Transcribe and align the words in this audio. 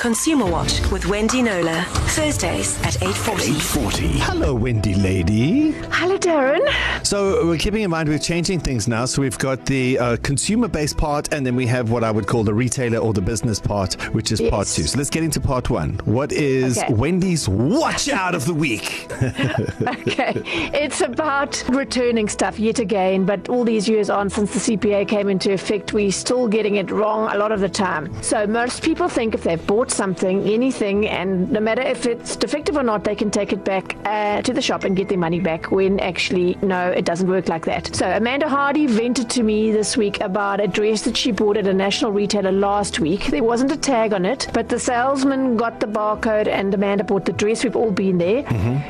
Consumer 0.00 0.46
Watch 0.46 0.80
with 0.90 1.04
Wendy 1.04 1.42
Knowler, 1.42 1.82
Thursdays 2.16 2.78
at 2.84 2.94
8.40. 2.94 3.32
840. 3.34 4.08
Hello, 4.20 4.54
Wendy 4.54 4.94
lady. 4.94 5.72
Hello, 5.90 6.16
Darren. 6.16 6.66
So 7.06 7.46
we're 7.46 7.58
keeping 7.58 7.82
in 7.82 7.90
mind 7.90 8.08
we're 8.08 8.18
changing 8.18 8.60
things 8.60 8.88
now. 8.88 9.04
So 9.04 9.20
we've 9.20 9.36
got 9.36 9.66
the 9.66 9.98
uh, 9.98 10.16
consumer-based 10.22 10.96
part, 10.96 11.34
and 11.34 11.44
then 11.44 11.54
we 11.54 11.66
have 11.66 11.90
what 11.90 12.02
I 12.02 12.10
would 12.10 12.26
call 12.26 12.44
the 12.44 12.54
retailer 12.54 12.96
or 12.96 13.12
the 13.12 13.20
business 13.20 13.60
part, 13.60 13.92
which 14.14 14.32
is 14.32 14.40
part 14.40 14.68
two. 14.68 14.84
So 14.84 14.96
let's 14.96 15.10
get 15.10 15.22
into 15.22 15.38
part 15.38 15.68
one. 15.68 16.00
What 16.06 16.32
is 16.32 16.78
Okay. 16.78 16.94
Wendy's 16.94 17.46
watch 17.46 18.08
out 18.08 18.34
of 18.34 18.46
the 18.46 18.54
week? 18.54 19.06
Okay, 20.00 20.42
it's 20.72 21.00
about 21.02 21.62
returning 21.68 22.28
stuff 22.28 22.58
yet 22.58 22.78
again, 22.78 23.26
but 23.26 23.48
all 23.48 23.64
these 23.64 23.88
years 23.88 24.08
on 24.08 24.30
since 24.30 24.52
the 24.52 24.76
CPA 24.76 25.06
came 25.06 25.28
into 25.28 25.52
effect, 25.52 25.92
we're 25.92 26.10
still 26.10 26.48
getting 26.48 26.76
it 26.76 26.90
wrong 26.90 27.30
a 27.32 27.36
lot 27.36 27.52
of 27.52 27.60
the 27.60 27.68
time. 27.68 28.10
So 28.22 28.46
most 28.46 28.82
people 28.82 29.08
think 29.08 29.34
if 29.34 29.42
they've 29.42 29.64
bought 29.66 29.89
something, 29.90 30.42
anything, 30.48 31.08
and 31.08 31.50
no 31.50 31.60
matter 31.60 31.82
if 31.82 32.06
it's 32.06 32.36
defective 32.36 32.76
or 32.76 32.82
not, 32.82 33.04
they 33.04 33.14
can 33.14 33.30
take 33.30 33.52
it 33.52 33.64
back 33.64 33.96
uh, 34.04 34.42
to 34.42 34.52
the 34.52 34.62
shop 34.62 34.84
and 34.84 34.96
get 34.96 35.08
their 35.08 35.18
money 35.18 35.40
back. 35.40 35.70
When 35.70 36.00
actually, 36.00 36.56
no, 36.62 36.90
it 36.90 37.04
doesn't 37.04 37.28
work 37.28 37.48
like 37.48 37.64
that. 37.66 37.94
So 37.94 38.08
Amanda 38.10 38.48
Hardy 38.48 38.86
vented 38.86 39.30
to 39.30 39.42
me 39.42 39.72
this 39.72 39.96
week 39.96 40.20
about 40.20 40.60
a 40.60 40.66
dress 40.68 41.02
that 41.02 41.16
she 41.16 41.32
bought 41.32 41.56
at 41.56 41.66
a 41.66 41.74
national 41.74 42.12
retailer 42.12 42.52
last 42.52 43.00
week. 43.00 43.26
There 43.26 43.44
wasn't 43.44 43.72
a 43.72 43.76
tag 43.76 44.12
on 44.12 44.24
it, 44.24 44.48
but 44.52 44.68
the 44.68 44.78
salesman 44.78 45.56
got 45.56 45.80
the 45.80 45.86
barcode, 45.86 46.48
and 46.48 46.72
Amanda 46.74 47.04
bought 47.04 47.24
the 47.24 47.32
dress. 47.32 47.64
We've 47.64 47.76
all 47.76 47.90
been 47.90 48.18
there. 48.18 48.44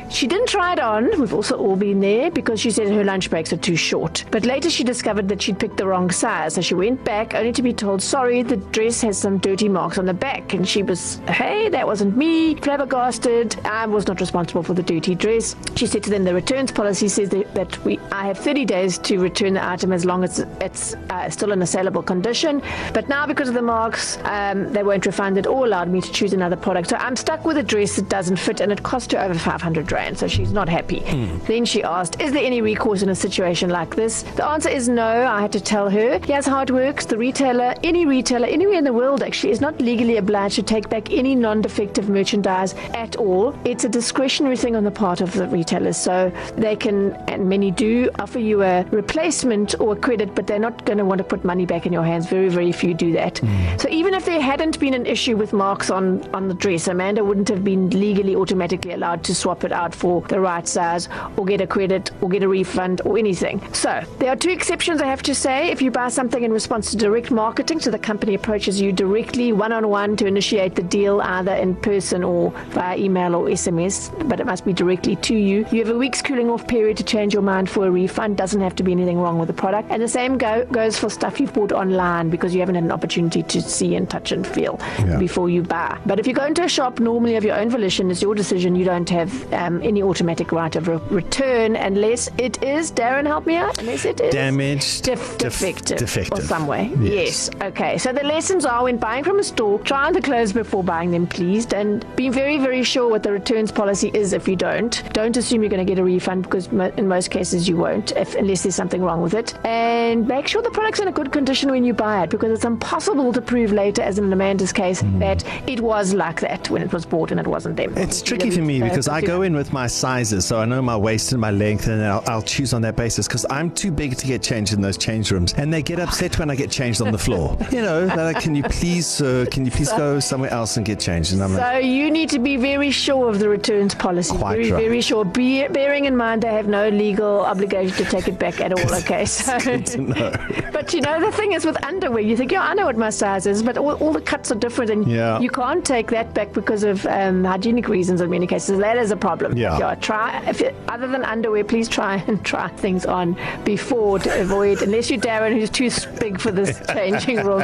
She 0.09 0.27
didn't 0.27 0.49
try 0.49 0.73
it 0.73 0.79
on. 0.79 1.19
We've 1.19 1.33
also 1.33 1.57
all 1.57 1.75
been 1.75 1.99
there 1.99 2.29
because 2.31 2.59
she 2.59 2.71
said 2.71 2.87
her 2.89 3.03
lunch 3.03 3.29
breaks 3.29 3.53
are 3.53 3.57
too 3.57 3.75
short. 3.75 4.25
But 4.31 4.45
later 4.45 4.69
she 4.69 4.83
discovered 4.83 5.29
that 5.29 5.41
she'd 5.41 5.59
picked 5.59 5.77
the 5.77 5.87
wrong 5.87 6.11
size. 6.11 6.55
So 6.55 6.61
she 6.61 6.73
went 6.75 7.03
back 7.03 7.33
only 7.33 7.53
to 7.53 7.61
be 7.61 7.73
told, 7.73 8.01
sorry, 8.01 8.43
the 8.43 8.57
dress 8.57 9.01
has 9.01 9.17
some 9.17 9.37
dirty 9.37 9.69
marks 9.69 9.97
on 9.97 10.05
the 10.05 10.13
back. 10.13 10.53
And 10.53 10.67
she 10.67 10.83
was, 10.83 10.90
hey, 11.27 11.69
that 11.69 11.85
wasn't 11.85 12.17
me. 12.17 12.55
Flabbergasted. 12.55 13.59
I 13.65 13.85
was 13.85 14.07
not 14.07 14.19
responsible 14.19 14.63
for 14.63 14.73
the 14.73 14.83
dirty 14.83 15.15
dress. 15.15 15.55
She 15.75 15.87
said 15.87 16.03
to 16.03 16.09
them, 16.09 16.23
the 16.23 16.33
returns 16.33 16.71
policy 16.71 17.07
says 17.07 17.29
that, 17.29 17.53
that 17.55 17.83
we 17.85 17.99
I 18.11 18.27
have 18.27 18.37
30 18.37 18.65
days 18.65 18.97
to 18.99 19.19
return 19.19 19.53
the 19.53 19.65
item 19.65 19.91
as 19.91 20.05
long 20.05 20.23
as 20.23 20.39
it's 20.59 20.95
uh, 21.09 21.29
still 21.29 21.51
in 21.51 21.61
a 21.61 21.67
saleable 21.67 22.03
condition. 22.03 22.61
But 22.93 23.09
now 23.09 23.25
because 23.25 23.47
of 23.47 23.55
the 23.55 23.61
marks, 23.61 24.17
um, 24.23 24.71
they 24.73 24.83
won't 24.83 25.05
refund 25.05 25.37
it 25.37 25.47
or 25.47 25.65
allowed 25.65 25.89
me 25.89 26.01
to 26.01 26.11
choose 26.11 26.33
another 26.33 26.55
product. 26.55 26.89
So 26.89 26.95
I'm 26.97 27.15
stuck 27.15 27.45
with 27.45 27.57
a 27.57 27.63
dress 27.63 27.95
that 27.95 28.09
doesn't 28.09 28.37
fit 28.37 28.61
and 28.61 28.71
it 28.71 28.83
cost 28.83 29.11
her 29.11 29.19
over 29.19 29.33
500 29.33 29.91
rand. 29.91 30.17
So 30.17 30.27
she's 30.27 30.51
not 30.51 30.69
happy. 30.69 30.99
Then 31.47 31.65
she 31.65 31.83
asked, 31.83 32.19
is 32.21 32.31
there 32.31 32.43
any 32.43 32.61
recourse 32.61 33.01
in 33.01 33.09
a 33.09 33.15
situation 33.15 33.69
like 33.69 33.95
this? 33.95 34.23
The 34.23 34.45
answer 34.45 34.69
is 34.69 34.89
no. 34.89 35.25
I 35.25 35.41
had 35.41 35.51
to 35.53 35.61
tell 35.61 35.89
her. 35.89 36.19
Here's 36.23 36.45
how 36.45 36.61
it 36.61 36.71
works. 36.71 37.05
The 37.05 37.17
retailer, 37.17 37.75
any 37.83 38.05
retailer, 38.05 38.47
anywhere 38.47 38.77
in 38.77 38.83
the 38.83 38.93
world 38.93 39.23
actually, 39.23 39.51
is 39.51 39.61
not 39.61 39.79
legally 39.81 40.17
obliged 40.17 40.55
to 40.55 40.63
take 40.63 40.80
back 40.89 41.11
any 41.11 41.35
non-defective 41.35 42.09
merchandise 42.09 42.73
at 42.93 43.15
all. 43.15 43.57
It's 43.65 43.83
a 43.83 43.89
discretionary 43.89 44.57
thing 44.57 44.75
on 44.75 44.83
the 44.83 44.91
part 44.91 45.21
of 45.21 45.33
the 45.33 45.47
retailers. 45.47 45.97
So 45.97 46.31
they 46.55 46.75
can, 46.75 47.13
and 47.27 47.47
many 47.47 47.71
do, 47.71 48.09
offer 48.19 48.39
you 48.39 48.63
a 48.63 48.83
replacement 48.85 49.79
or 49.79 49.93
a 49.93 49.95
credit, 49.95 50.35
but 50.35 50.47
they're 50.47 50.59
not 50.59 50.85
going 50.85 50.97
to 50.97 51.05
want 51.05 51.19
to 51.19 51.23
put 51.23 51.43
money 51.43 51.65
back 51.65 51.85
in 51.85 51.93
your 51.93 52.03
hands. 52.03 52.27
Very, 52.27 52.49
very 52.49 52.71
few 52.71 52.93
do 52.93 53.11
that. 53.13 53.39
Hmm. 53.39 53.77
So 53.77 53.89
even 53.89 54.13
if 54.13 54.25
there 54.25 54.41
hadn't 54.41 54.79
been 54.79 54.93
an 54.93 55.05
issue 55.05 55.37
with 55.37 55.53
marks 55.53 55.89
on, 55.89 56.27
on 56.33 56.47
the 56.47 56.53
dress, 56.53 56.87
Amanda 56.87 57.23
wouldn't 57.23 57.49
have 57.49 57.63
been 57.63 57.89
legally 57.89 58.35
automatically 58.35 58.93
allowed 58.93 59.23
to 59.25 59.35
swap 59.35 59.63
it 59.63 59.71
out 59.71 59.93
for 59.93 60.21
the 60.21 60.39
right 60.39 60.67
size 60.67 61.09
or 61.37 61.45
get 61.45 61.61
a 61.61 61.67
credit 61.67 62.11
or 62.21 62.29
get 62.29 62.43
a 62.43 62.47
refund 62.47 63.01
or 63.05 63.17
anything. 63.17 63.61
So 63.73 64.03
there 64.19 64.31
are 64.31 64.35
two 64.35 64.49
exceptions, 64.49 65.01
I 65.01 65.07
have 65.07 65.23
to 65.23 65.35
say. 65.35 65.71
If 65.71 65.81
you 65.81 65.91
buy 65.91 66.09
something 66.09 66.43
in 66.43 66.51
response 66.51 66.91
to 66.91 66.97
direct 66.97 67.31
marketing, 67.31 67.79
so 67.79 67.91
the 67.91 67.99
company 67.99 68.35
approaches 68.35 68.79
you 68.79 68.91
directly 68.91 69.53
one 69.53 69.71
on 69.71 69.89
one 69.89 70.15
to 70.17 70.25
initiate 70.25 70.70
the 70.75 70.83
deal 70.83 71.21
either 71.21 71.53
in 71.53 71.75
person 71.75 72.23
or 72.23 72.51
via 72.69 72.97
email 72.97 73.35
or 73.35 73.45
SMS, 73.47 74.09
but 74.27 74.39
it 74.39 74.45
must 74.45 74.65
be 74.65 74.73
directly 74.73 75.15
to 75.17 75.35
you. 75.35 75.65
You 75.71 75.79
have 75.85 75.93
a 75.93 75.97
week's 75.97 76.21
cooling 76.21 76.49
off 76.49 76.67
period 76.67 76.97
to 76.97 77.03
change 77.03 77.33
your 77.33 77.43
mind 77.43 77.69
for 77.69 77.85
a 77.87 77.91
refund. 77.91 78.37
Doesn't 78.37 78.61
have 78.61 78.75
to 78.77 78.83
be 78.83 78.91
anything 78.91 79.19
wrong 79.19 79.37
with 79.39 79.47
the 79.47 79.53
product. 79.53 79.89
And 79.91 80.01
the 80.01 80.07
same 80.07 80.37
go- 80.37 80.65
goes 80.71 80.97
for 80.97 81.09
stuff 81.09 81.39
you've 81.39 81.53
bought 81.53 81.71
online 81.71 82.29
because 82.29 82.53
you 82.53 82.59
haven't 82.59 82.75
had 82.75 82.83
an 82.83 82.91
opportunity 82.91 83.43
to 83.43 83.61
see 83.61 83.95
and 83.95 84.09
touch 84.09 84.31
and 84.31 84.45
feel 84.45 84.79
Yeah. 84.99 85.17
before 85.17 85.49
you 85.49 85.61
buy. 85.63 85.97
But 86.05 86.19
if 86.19 86.27
you 86.27 86.33
go 86.33 86.45
into 86.45 86.63
a 86.63 86.69
shop 86.69 86.99
normally 86.99 87.35
of 87.35 87.43
your 87.43 87.55
own 87.57 87.69
volition, 87.69 88.09
it's 88.11 88.21
your 88.21 88.35
decision. 88.35 88.75
You 88.75 88.85
don't 88.85 89.09
have 89.09 89.31
um, 89.53 89.81
any 89.83 90.01
automatic 90.03 90.51
right 90.51 90.75
of 90.75 90.87
re- 90.87 90.99
return 91.09 91.75
unless 91.75 92.29
it 92.37 92.61
is, 92.63 92.91
Darren, 92.91 93.25
help 93.25 93.45
me 93.45 93.55
out, 93.55 93.77
unless 93.79 94.05
it 94.05 94.19
is 94.21 94.33
Damaged, 94.33 95.03
Def- 95.03 95.37
def- 95.37 95.59
defective, 95.59 95.97
defective. 95.97 96.39
or 96.39 96.41
some 96.47 96.67
way. 96.67 96.91
Yes. 96.99 97.11
Yes. 97.11 97.49
Okay. 97.61 97.97
So 97.97 98.11
the 98.11 98.23
lessons 98.23 98.65
are 98.65 98.83
when 98.83 98.97
buying 98.97 99.23
from 99.23 99.39
a 99.39 99.43
store, 99.43 99.79
try 99.79 100.05
on 100.07 100.13
the 100.13 100.21
clothes 100.21 100.53
before 100.63 100.83
buying 100.83 101.09
them, 101.09 101.25
please, 101.25 101.65
and 101.73 102.05
be 102.15 102.29
very, 102.29 102.57
very 102.57 102.83
sure 102.83 103.09
what 103.09 103.23
the 103.23 103.31
returns 103.31 103.71
policy 103.71 104.11
is. 104.13 104.31
If 104.31 104.47
you 104.47 104.55
don't, 104.55 105.01
don't 105.13 105.35
assume 105.35 105.63
you're 105.63 105.69
going 105.69 105.85
to 105.85 105.91
get 105.91 105.99
a 105.99 106.03
refund 106.03 106.43
because 106.43 106.67
in 106.67 107.07
most 107.07 107.31
cases 107.31 107.67
you 107.67 107.77
won't, 107.77 108.11
if, 108.11 108.35
unless 108.35 108.61
there's 108.63 108.75
something 108.75 109.01
wrong 109.01 109.21
with 109.21 109.33
it. 109.33 109.53
And 109.65 110.27
make 110.27 110.47
sure 110.47 110.61
the 110.61 110.69
product's 110.69 110.99
in 110.99 111.07
a 111.07 111.11
good 111.11 111.31
condition 111.31 111.71
when 111.71 111.83
you 111.83 111.93
buy 111.93 112.23
it 112.23 112.29
because 112.29 112.51
it's 112.51 112.65
impossible 112.65 113.33
to 113.33 113.41
prove 113.41 113.71
later, 113.71 114.01
as 114.01 114.19
in 114.19 114.31
Amanda's 114.31 114.71
case, 114.71 115.01
that 115.17 115.43
it 115.67 115.81
was 115.81 116.13
like 116.13 116.41
that 116.41 116.69
when 116.69 116.81
it 116.81 116.93
was 116.93 117.05
bought 117.05 117.31
and 117.31 117.39
it 117.39 117.47
wasn't 117.47 117.75
them. 117.77 117.97
It's 117.97 118.21
tricky 118.21 118.51
for 118.51 118.61
me 118.61 118.81
because 118.81 119.07
I 119.07 119.21
go 119.21 119.41
in 119.41 119.55
with 119.55 119.73
my 119.73 119.87
sizes, 119.87 120.45
so 120.45 120.59
I 120.59 120.65
know 120.65 120.81
my 120.81 120.97
waist 120.97 121.31
and 121.31 121.41
my 121.41 121.51
length, 121.51 121.87
and 121.87 122.03
I'll, 122.03 122.23
I'll 122.27 122.41
choose 122.41 122.73
on 122.73 122.81
that 122.83 122.95
basis 122.95 123.27
because 123.27 123.45
I'm 123.49 123.71
too 123.71 123.91
big 123.91 124.15
to 124.17 124.27
get 124.27 124.43
changed 124.43 124.73
in 124.73 124.81
those 124.81 124.97
change 124.97 125.31
rooms, 125.31 125.53
and 125.53 125.73
they 125.73 125.81
get 125.81 125.99
upset 125.99 126.37
when 126.37 126.49
I 126.49 126.55
get 126.55 126.69
changed 126.69 127.01
on 127.01 127.11
the 127.11 127.17
floor. 127.17 127.57
You 127.71 127.81
know, 127.81 128.05
like, 128.05 128.41
can 128.41 128.53
you 128.53 128.63
please, 128.63 129.21
uh, 129.21 129.45
can 129.49 129.63
you 129.63 129.71
please 129.71 129.89
go 129.93 130.19
somewhere 130.31 130.40
else 130.49 130.77
and 130.77 130.85
get 130.85 130.99
changed? 130.99 131.33
And 131.33 131.43
I'm 131.43 131.53
like, 131.53 131.73
So 131.73 131.79
you 131.79 132.09
need 132.11 132.29
to 132.29 132.39
be 132.39 132.57
very 132.57 132.91
sure 132.91 133.29
of 133.29 133.39
the 133.39 133.49
returns 133.49 133.95
policy. 133.95 134.35
Quite 134.37 134.55
very, 134.55 134.71
right. 134.71 134.83
very 134.83 135.01
sure. 135.01 135.25
Be, 135.25 135.67
bearing 135.67 136.05
in 136.05 136.15
mind 136.15 136.41
they 136.43 136.53
have 136.53 136.67
no 136.67 136.89
legal 136.89 137.41
obligation 137.41 137.95
to 137.97 138.05
take 138.05 138.27
it 138.27 138.37
back 138.39 138.59
at 138.61 138.73
all. 138.73 138.95
Okay, 138.95 139.25
so. 139.25 139.53
but 140.71 140.93
you 140.93 141.01
know 141.01 141.19
the 141.19 141.31
thing 141.33 141.53
is 141.53 141.65
with 141.65 141.83
underwear, 141.85 142.21
you 142.21 142.35
think, 142.37 142.51
yeah, 142.51 142.63
I 142.63 142.73
know 142.73 142.85
what 142.85 142.97
my 142.97 143.09
size 143.09 143.45
is, 143.45 143.61
but 143.63 143.77
all, 143.77 143.95
all 143.95 144.13
the 144.13 144.21
cuts 144.21 144.51
are 144.51 144.55
different, 144.55 144.91
and 144.91 145.07
Yeah. 145.07 145.39
you 145.39 145.49
can't 145.49 145.85
take 145.85 146.07
that 146.11 146.33
back 146.33 146.53
because 146.53 146.83
of 146.83 147.05
um, 147.05 147.43
hygienic 147.43 147.87
reasons 147.87 148.21
in 148.21 148.29
many 148.29 148.47
cases. 148.47 148.79
That 148.79 148.97
is 148.97 149.11
a 149.11 149.15
problem. 149.15 149.57
Yeah. 149.57 149.95
try 149.95 150.41
if 150.47 150.61
it, 150.61 150.75
other 150.87 151.07
than 151.07 151.23
underwear, 151.23 151.63
please 151.63 151.87
try 151.87 152.23
and 152.27 152.43
try 152.51 152.67
things 152.69 153.05
on 153.05 153.37
before 153.63 154.19
to 154.19 154.41
avoid. 154.41 154.81
Unless 154.81 155.09
you're 155.09 155.19
Darren, 155.19 155.53
who's 155.53 155.69
too 155.69 155.89
big 156.19 156.39
for 156.39 156.51
this 156.51 156.81
changing 156.93 157.37
room, 157.45 157.63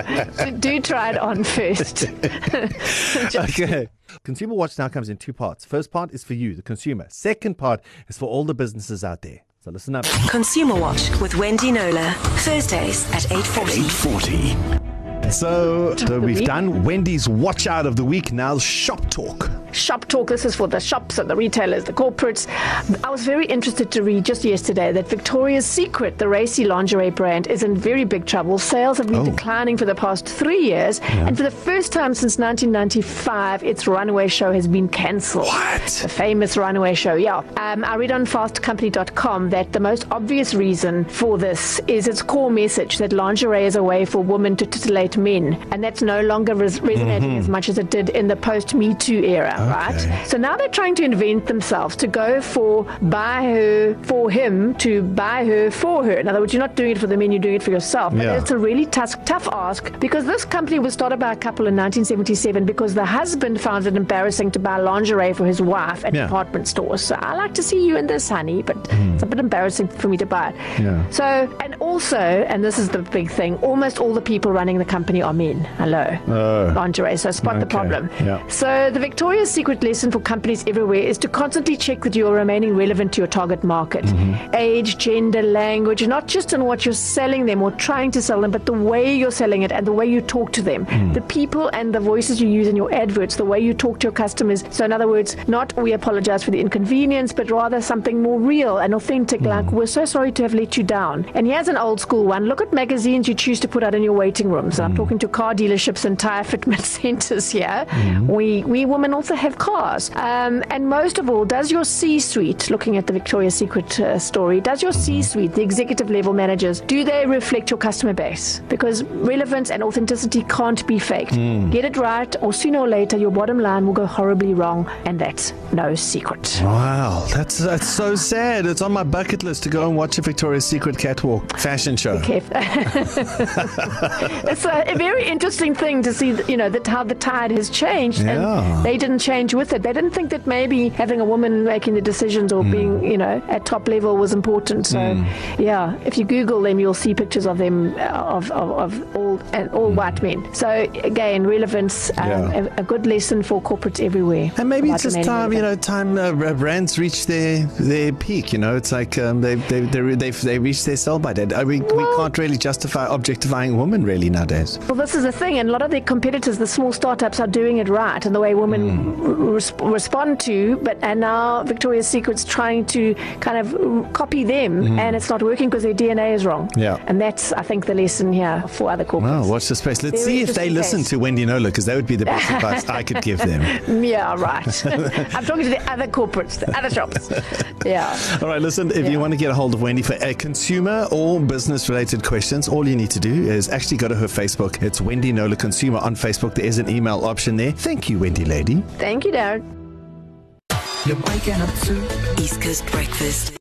do 0.59 0.79
try 0.81 1.11
it 1.11 1.17
on 1.17 1.43
first. 1.43 2.05
Just- 3.29 3.59
okay. 3.59 3.87
Consumer 4.23 4.53
Watch 4.55 4.77
now 4.77 4.87
comes 4.87 5.09
in 5.09 5.17
two 5.17 5.33
parts. 5.33 5.65
First 5.65 5.91
part 5.91 6.11
is 6.11 6.23
for 6.23 6.33
you, 6.33 6.55
the 6.55 6.61
consumer. 6.61 7.05
Second 7.09 7.57
part 7.57 7.81
is 8.07 8.17
for 8.17 8.27
all 8.27 8.43
the 8.45 8.55
businesses 8.55 9.03
out 9.03 9.21
there. 9.21 9.41
So 9.59 9.71
listen 9.71 9.95
up. 9.95 10.05
Consumer 10.29 10.75
Watch 10.79 11.09
with 11.19 11.35
Wendy 11.35 11.71
Knowler, 11.71 12.11
Thursdays 12.39 13.05
at 13.11 13.23
8.40. 13.23 14.83
840. 15.21 15.31
So, 15.31 15.95
so 15.97 16.19
we've 16.21 16.45
done 16.45 16.83
Wendy's 16.83 17.27
Watch 17.27 17.67
Out 17.67 17.85
of 17.85 17.97
the 17.97 18.05
Week. 18.05 18.31
Now, 18.31 18.57
shop 18.57 19.09
talk. 19.09 19.49
Shop 19.73 20.05
talk. 20.07 20.27
This 20.29 20.45
is 20.45 20.55
for 20.55 20.67
the 20.67 20.79
shops 20.79 21.17
and 21.17 21.29
the 21.29 21.35
retailers, 21.35 21.83
the 21.85 21.93
corporates. 21.93 22.47
I 23.03 23.09
was 23.09 23.25
very 23.25 23.45
interested 23.45 23.91
to 23.91 24.03
read 24.03 24.25
just 24.25 24.43
yesterday 24.43 24.91
that 24.91 25.07
Victoria's 25.09 25.65
Secret, 25.65 26.17
the 26.17 26.27
racy 26.27 26.65
lingerie 26.65 27.09
brand, 27.09 27.47
is 27.47 27.63
in 27.63 27.75
very 27.75 28.03
big 28.05 28.25
trouble. 28.25 28.57
Sales 28.57 28.97
have 28.97 29.07
been 29.07 29.17
Oh. 29.17 29.25
declining 29.25 29.77
for 29.77 29.85
the 29.85 29.95
past 29.95 30.25
three 30.27 30.59
years, 30.63 30.99
and 31.09 31.35
for 31.37 31.43
the 31.43 31.51
first 31.51 31.91
time 31.91 32.13
since 32.13 32.37
1995, 32.37 33.63
its 33.63 33.87
runway 33.87 34.27
show 34.27 34.51
has 34.51 34.67
been 34.67 34.87
cancelled. 34.87 35.45
What? 35.47 35.81
The 36.01 36.09
famous 36.09 36.57
runway 36.57 36.93
show, 36.93 37.15
yeah. 37.15 37.41
Um, 37.57 37.83
I 37.83 37.95
read 37.95 38.11
on 38.11 38.25
fastcompany.com 38.25 39.49
that 39.49 39.73
the 39.73 39.79
most 39.79 40.05
obvious 40.11 40.53
reason 40.53 41.05
for 41.05 41.37
this 41.37 41.79
is 41.87 42.07
its 42.07 42.21
core 42.21 42.51
message 42.51 42.97
that 42.97 43.13
lingerie 43.13 43.65
is 43.65 43.75
a 43.75 43.83
way 43.83 44.05
for 44.05 44.19
women 44.23 44.55
to 44.57 44.65
titillate 44.65 45.17
men, 45.17 45.57
and 45.71 45.83
that's 45.83 46.01
no 46.01 46.21
longer 46.21 46.55
res- 46.55 46.81
resonating 46.81 47.37
as 47.37 47.47
much 47.49 47.69
as 47.69 47.77
it 47.77 47.89
did 47.89 48.09
in 48.09 48.27
the 48.27 48.35
post 48.35 48.73
Me 48.73 48.93
Too 48.95 49.23
era, 49.23 49.55
right? 49.65 50.23
So 50.27 50.37
now 50.37 50.55
they're 50.57 50.67
trying 50.69 50.95
to 50.95 51.03
invent 51.03 51.47
themselves 51.47 51.95
to 51.97 52.07
go 52.07 52.41
for 52.41 52.85
buy 53.01 53.43
her 53.43 53.95
for 54.03 54.29
him 54.29 54.75
to 54.75 55.01
buy 55.03 55.45
her 55.45 55.71
for 55.71 56.03
her. 56.03 56.13
In 56.13 56.27
other 56.27 56.39
words, 56.39 56.53
you're 56.53 56.61
not 56.61 56.75
doing 56.75 56.91
it 56.91 56.97
for 56.97 57.07
the 57.07 57.17
men, 57.17 57.31
you're 57.31 57.41
doing 57.41 57.55
it 57.55 57.63
for 57.63 57.71
yourself. 57.71 58.13
But 58.13 58.23
Yeah. 58.23 58.37
it's 58.37 58.51
a 58.51 58.57
really 58.57 58.85
tough, 58.85 59.23
tough 59.25 59.47
ask 59.51 59.97
because 59.99 60.25
this 60.25 60.45
company 60.45 60.79
was 60.79 60.93
started 60.93 61.17
by 61.17 61.31
a 61.33 61.35
couple 61.35 61.67
in 61.67 61.75
1977 61.75 62.65
because 62.65 62.93
the 62.93 63.05
husband 63.05 63.59
found 63.59 63.87
it 63.87 63.95
embarrassing 63.95 64.51
to 64.51 64.59
buy 64.59 64.77
lingerie 64.77 65.33
for 65.33 65.45
his 65.45 65.61
wife 65.61 66.05
at 66.05 66.13
Yeah. 66.13 66.23
department 66.23 66.67
stores. 66.67 67.01
So 67.01 67.15
I 67.19 67.35
like 67.35 67.53
to 67.55 67.63
see 67.63 67.85
you 67.85 67.97
in 67.97 68.07
this, 68.07 68.29
honey, 68.29 68.61
but 68.61 68.75
hmm. 68.87 69.13
it's 69.13 69.23
a 69.23 69.25
bit 69.25 69.39
embarrassing 69.39 69.87
for 69.87 70.07
me 70.07 70.17
to 70.17 70.25
buy 70.25 70.49
it. 70.49 70.55
Yeah. 70.81 71.03
So, 71.09 71.23
and 71.63 71.75
also, 71.79 72.17
and 72.17 72.63
this 72.63 72.77
is 72.77 72.89
the 72.89 72.99
big 72.99 73.29
thing, 73.31 73.55
almost 73.57 73.99
all 73.99 74.13
the 74.13 74.21
people 74.21 74.51
running 74.51 74.77
the 74.77 74.85
company 74.85 75.21
are 75.21 75.33
men. 75.33 75.59
Hello. 75.77 76.05
Oh. 76.27 76.73
Lingerie. 76.75 77.17
So 77.17 77.31
spot 77.31 77.59
the 77.59 77.65
problem. 77.65 78.09
Yeah. 78.23 78.45
So 78.47 78.89
the 78.91 78.99
Victoria's 78.99 79.46
Secret 79.47 79.81
lesson 79.81 80.11
for 80.11 80.19
companies 80.19 80.65
everywhere 80.67 80.99
is 80.99 81.17
to 81.19 81.29
constantly 81.29 81.77
check 81.77 82.01
that 82.01 82.15
you 82.17 82.27
are 82.27 82.33
remaining 82.33 82.75
relevant 82.75 83.13
to 83.13 83.21
your 83.21 83.27
target 83.27 83.63
market. 83.63 84.03
Mm-hmm. 84.03 84.53
Age, 84.53 84.97
gender, 84.97 85.41
language, 85.41 86.05
not 86.05 86.27
just 86.27 86.51
in 86.51 86.65
what 86.65 86.85
you're 86.85 86.93
selling 86.93 87.45
them 87.45 87.61
or 87.61 87.71
trying 87.71 88.11
to 88.11 88.21
sell 88.21 88.41
them, 88.41 88.51
but 88.51 88.65
the 88.65 88.73
way 88.73 89.15
you're 89.15 89.31
selling 89.31 89.63
it 89.63 89.71
and 89.71 89.87
the 89.87 89.93
way 89.93 90.05
you 90.05 90.19
talk 90.19 90.51
to 90.51 90.61
them. 90.61 90.85
Mm. 90.87 91.13
The 91.13 91.21
people 91.21 91.69
and 91.69 91.95
the 91.95 91.99
voices 92.01 92.41
you 92.41 92.49
use 92.49 92.67
in 92.67 92.75
your 92.75 92.93
adverts, 92.93 93.37
the 93.37 93.45
way 93.45 93.59
you 93.59 93.73
talk 93.73 93.99
to 93.99 94.05
your 94.05 94.11
customers. 94.11 94.65
So, 94.69 94.83
in 94.83 94.91
other 94.91 95.07
words, 95.07 95.37
not 95.47 95.73
we 95.77 95.93
apologize 95.93 96.43
for 96.43 96.51
the 96.51 96.59
inconvenience, 96.59 97.31
but 97.31 97.49
rather 97.49 97.81
something 97.81 98.21
more 98.21 98.39
real 98.39 98.79
and 98.79 98.93
authentic, 98.93 99.41
mm. 99.41 99.47
like 99.47 99.71
we're 99.71 99.85
so 99.85 100.03
sorry 100.03 100.33
to 100.33 100.43
have 100.43 100.53
let 100.53 100.75
you 100.75 100.83
down. 100.83 101.25
And 101.35 101.47
here's 101.47 101.69
an 101.69 101.77
old 101.77 102.01
school 102.01 102.25
one 102.25 102.47
look 102.47 102.59
at 102.59 102.73
magazines 102.73 103.29
you 103.29 103.33
choose 103.33 103.61
to 103.61 103.67
put 103.69 103.81
out 103.81 103.95
in 103.95 104.03
your 104.03 104.13
waiting 104.13 104.49
rooms. 104.49 104.77
Mm. 104.77 104.83
I'm 104.83 104.95
talking 104.95 105.19
to 105.19 105.27
car 105.29 105.55
dealerships 105.55 106.03
and 106.03 106.19
tire 106.19 106.43
fitment 106.43 106.81
centers 106.97 107.49
here. 107.49 107.85
Mm. 107.89 108.27
We, 108.27 108.63
we 108.65 108.85
women 108.85 109.13
also 109.13 109.36
have 109.37 109.57
cars. 109.57 110.09
Um, 110.15 110.63
and 110.69 110.89
most 110.89 111.17
of 111.19 111.29
all, 111.29 111.45
does 111.45 111.71
your 111.71 111.85
C 111.85 112.19
suite, 112.19 112.69
looking 112.69 112.97
at 112.97 113.07
the 113.07 113.13
Victoria's 113.13 113.55
Secret 113.55 113.99
uh, 113.99 114.19
story, 114.19 114.59
does 114.59 114.81
your 114.81 114.91
C 114.91 115.21
suite, 115.21 115.53
the 115.53 115.61
executive 115.61 116.09
level 116.09 116.33
managers, 116.33 116.81
do 116.81 117.03
they 117.03 117.25
reflect 117.25 117.69
your 117.69 117.77
customer 117.77 118.13
base? 118.13 118.59
Because 118.67 119.03
relevance 119.03 119.71
and 119.71 119.83
authenticity 119.83 120.43
can't 120.43 120.85
be 120.87 120.99
faked. 120.99 121.33
Mm. 121.33 121.71
Get 121.71 121.85
it 121.85 121.97
right, 121.97 122.35
or 122.41 122.51
sooner 122.53 122.79
or 122.79 122.87
later, 122.87 123.17
your 123.17 123.31
bottom 123.31 123.59
line 123.59 123.85
will 123.85 123.93
go 123.93 124.05
horribly 124.05 124.53
wrong, 124.53 124.89
and 125.05 125.19
that's 125.19 125.53
no 125.71 125.95
secret. 125.95 126.59
Wow, 126.63 127.25
that's 127.33 127.57
that's 127.57 127.87
so 127.87 128.15
sad. 128.15 128.65
It's 128.65 128.81
on 128.81 128.91
my 128.91 129.03
bucket 129.03 129.43
list 129.43 129.63
to 129.63 129.69
go 129.69 129.87
and 129.87 129.95
watch 129.95 130.17
a 130.17 130.21
Victoria's 130.21 130.65
Secret 130.65 130.97
catwalk 130.97 131.57
fashion 131.57 131.95
show. 131.95 132.13
Okay. 132.13 132.41
it's 134.51 134.65
a, 134.65 134.83
a, 134.87 134.95
very 134.97 135.25
interesting 135.25 135.75
thing 135.75 136.01
to 136.03 136.13
see, 136.13 136.29
you 136.47 136.57
know, 136.57 136.69
that 136.69 136.87
how 136.87 137.03
the 137.03 137.15
tide 137.15 137.51
has 137.51 137.69
changed, 137.69 138.21
yeah. 138.21 138.61
and 138.61 138.85
they 138.85 138.97
didn't 138.97 139.19
change 139.27 139.53
with 139.53 139.73
it. 139.73 139.83
They 139.83 139.93
didn't 139.93 140.11
think 140.11 140.29
that 140.29 140.47
maybe 140.47 140.89
having 140.89 141.19
a 141.19 141.25
woman 141.25 141.63
making 141.63 141.93
the 141.95 142.01
decisions 142.01 142.53
or 142.53 142.63
mm. 142.63 142.71
being, 142.71 143.03
you 143.11 143.17
know, 143.17 143.41
at 143.49 143.65
top 143.65 143.87
level 143.87 144.15
was 144.15 144.31
important. 144.33 144.87
So, 144.87 144.99
mm. 144.99 145.59
yeah, 145.59 145.97
if 146.05 146.17
you 146.17 146.25
Google 146.25 146.61
them, 146.61 146.79
you'll 146.79 147.01
see 147.05 147.13
pictures 147.13 147.45
of 147.45 147.57
them 147.57 147.93
uh, 147.95 148.37
of, 148.37 148.49
of, 148.51 148.71
of 148.83 149.15
all 149.15 149.39
and 149.53 149.69
all 149.71 149.91
mm. 149.91 149.95
white 149.95 150.21
men. 150.21 150.39
So 150.53 150.69
again, 151.03 151.45
relevance, 151.45 152.09
um, 152.17 152.27
yeah. 152.27 152.67
a, 152.77 152.81
a, 152.81 152.83
good 152.83 153.05
lesson 153.05 153.43
for 153.43 153.61
corporates 153.61 154.03
everywhere. 154.03 154.51
And 154.57 154.69
maybe 154.69 154.91
it's 154.91 155.03
just 155.03 155.21
time, 155.23 155.51
you 155.51 155.61
know, 155.61 155.75
time 155.75 156.17
uh, 156.17 156.53
brands 156.53 156.97
reach 156.97 157.25
their 157.25 157.65
their 157.79 158.13
peak. 158.13 158.53
You 158.53 158.59
know, 158.59 158.75
it's 158.77 158.91
like 158.91 159.17
um, 159.17 159.41
they 159.41 159.55
they 159.55 159.81
they 159.81 160.15
they've, 160.15 160.41
they 160.41 160.59
reached 160.59 160.85
their 160.85 160.97
sell 160.97 161.19
by 161.19 161.33
date. 161.33 161.53
I 161.53 161.63
mean, 161.63 161.83
well, 161.83 161.97
we 161.97 162.05
can't 162.15 162.37
really 162.37 162.57
justify 162.57 163.05
objectifying 163.07 163.77
women 163.77 164.03
really 164.03 164.29
nowadays. 164.29 164.79
Well, 164.87 164.95
this 164.95 165.15
is 165.15 165.23
the 165.23 165.31
thing, 165.31 165.59
and 165.59 165.67
a 165.69 165.71
lot 165.71 165.81
of 165.81 165.91
their 165.91 166.01
competitors, 166.13 166.57
the 166.57 166.67
small 166.67 166.93
startups, 166.93 167.39
are 167.39 167.47
doing 167.47 167.77
it 167.77 167.89
right, 167.89 168.25
and 168.25 168.33
the 168.33 168.39
way 168.39 168.55
women 168.55 168.81
mm. 168.81 169.16
res- 169.16 169.16
respond 169.17 170.39
to. 170.41 170.77
But 170.77 170.97
and 171.01 171.19
now 171.19 171.63
Victoria's 171.63 172.07
Secret's 172.07 172.43
trying 172.43 172.85
to 172.87 173.15
kind 173.39 173.57
of 173.57 174.13
copy 174.13 174.43
them, 174.43 174.83
mm. 174.83 174.99
and 174.99 175.15
it's 175.15 175.29
not 175.29 175.41
working 175.41 175.69
because 175.69 175.83
their 175.83 175.93
DNA 175.93 176.33
is 176.33 176.45
wrong. 176.45 176.69
Yeah, 176.75 177.03
and 177.07 177.19
that's 177.19 177.53
I 177.53 177.63
think 177.63 177.85
the 177.85 177.93
lesson 177.93 178.33
here 178.33 178.63
for 178.67 178.89
other 178.89 179.05
corporates. 179.05 179.21
Well, 179.23 179.49
watch 179.49 179.67
the 179.67 179.75
space. 179.75 180.03
Let's 180.03 180.23
Very 180.23 180.37
see 180.37 180.41
if 180.41 180.55
they 180.55 180.69
listen 180.69 180.99
case. 180.99 181.09
to 181.09 181.19
Wendy 181.19 181.45
Knowler 181.45 181.69
because 181.69 181.85
that 181.85 181.95
would 181.95 182.07
be 182.07 182.15
the 182.15 182.25
best 182.25 182.49
advice 182.51 182.87
I 182.89 183.03
could 183.03 183.21
give 183.21 183.39
them. 183.39 183.61
Yeah, 184.07 184.35
right. 184.37 184.85
I'm 185.35 185.45
talking 185.45 185.63
to 185.63 185.69
the 185.69 185.91
other 185.91 186.07
corporates, 186.07 186.59
the 186.59 186.77
other 186.77 186.89
shops. 186.89 187.31
Yeah. 187.85 188.19
All 188.41 188.49
right, 188.49 188.61
listen, 188.61 188.91
if 188.91 189.05
yeah. 189.05 189.11
you 189.11 189.19
want 189.19 189.31
to 189.31 189.37
get 189.37 189.49
a 189.49 189.53
hold 189.53 189.73
of 189.73 189.81
Wendy 189.81 190.01
for 190.01 190.15
a 190.19 190.33
consumer 190.33 191.07
or 191.09 191.39
business 191.39 191.87
related 191.87 192.21
questions, 192.21 192.67
all 192.67 192.85
you 192.85 192.97
need 192.97 193.11
to 193.11 193.19
do 193.19 193.49
is 193.49 193.69
actually 193.69 193.95
go 193.97 194.09
to 194.09 194.15
her 194.15 194.25
Facebook. 194.25 194.83
It's 194.83 194.99
Wendy 194.99 195.31
Knowler 195.31 195.55
Consumer 195.55 195.99
on 195.99 196.13
Facebook. 196.13 196.55
There 196.55 196.65
is 196.65 196.79
an 196.79 196.89
email 196.89 197.23
option 197.23 197.55
there. 197.55 197.71
Thank 197.71 198.09
you, 198.09 198.19
Wendy 198.19 198.43
Lady. 198.43 198.81
Thank 198.97 199.06
you, 199.23 199.31
Darren. 199.31 199.63
You're 201.05 201.15
waking 201.15 201.61
up 201.61 201.73
to 201.85 201.93
East 202.43 202.61
Coast 202.61 202.85
Breakfast. 202.87 203.53